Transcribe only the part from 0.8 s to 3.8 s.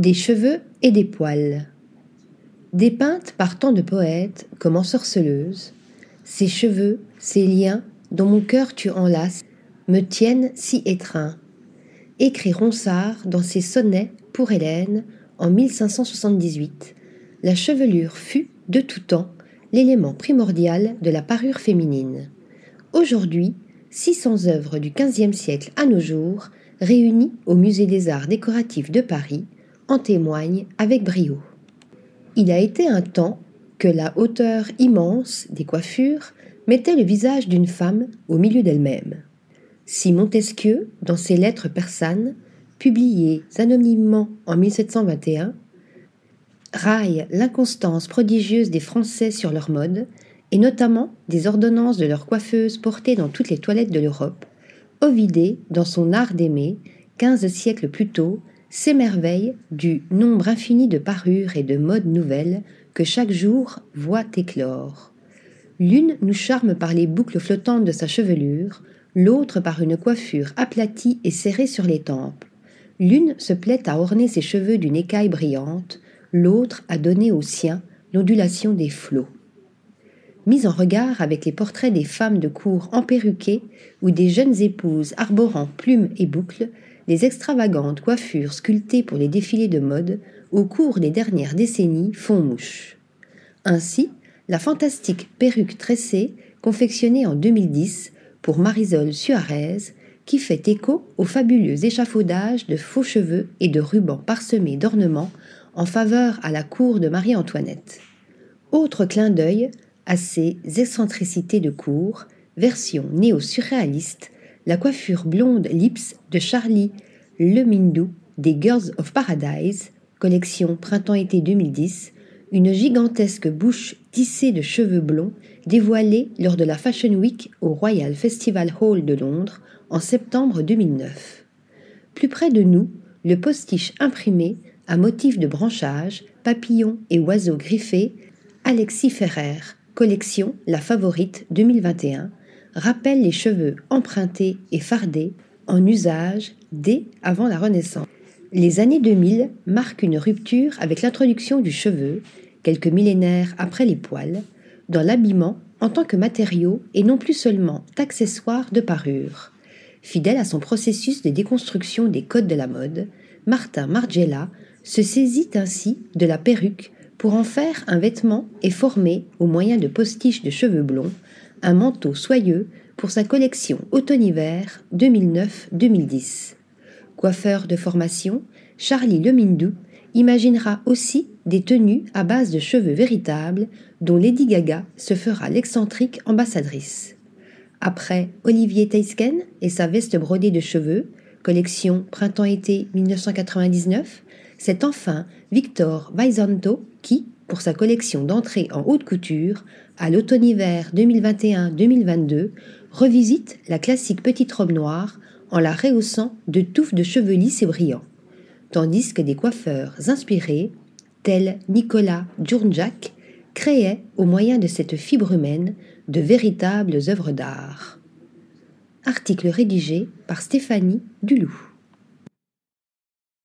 et des poils. Dépeinte par tant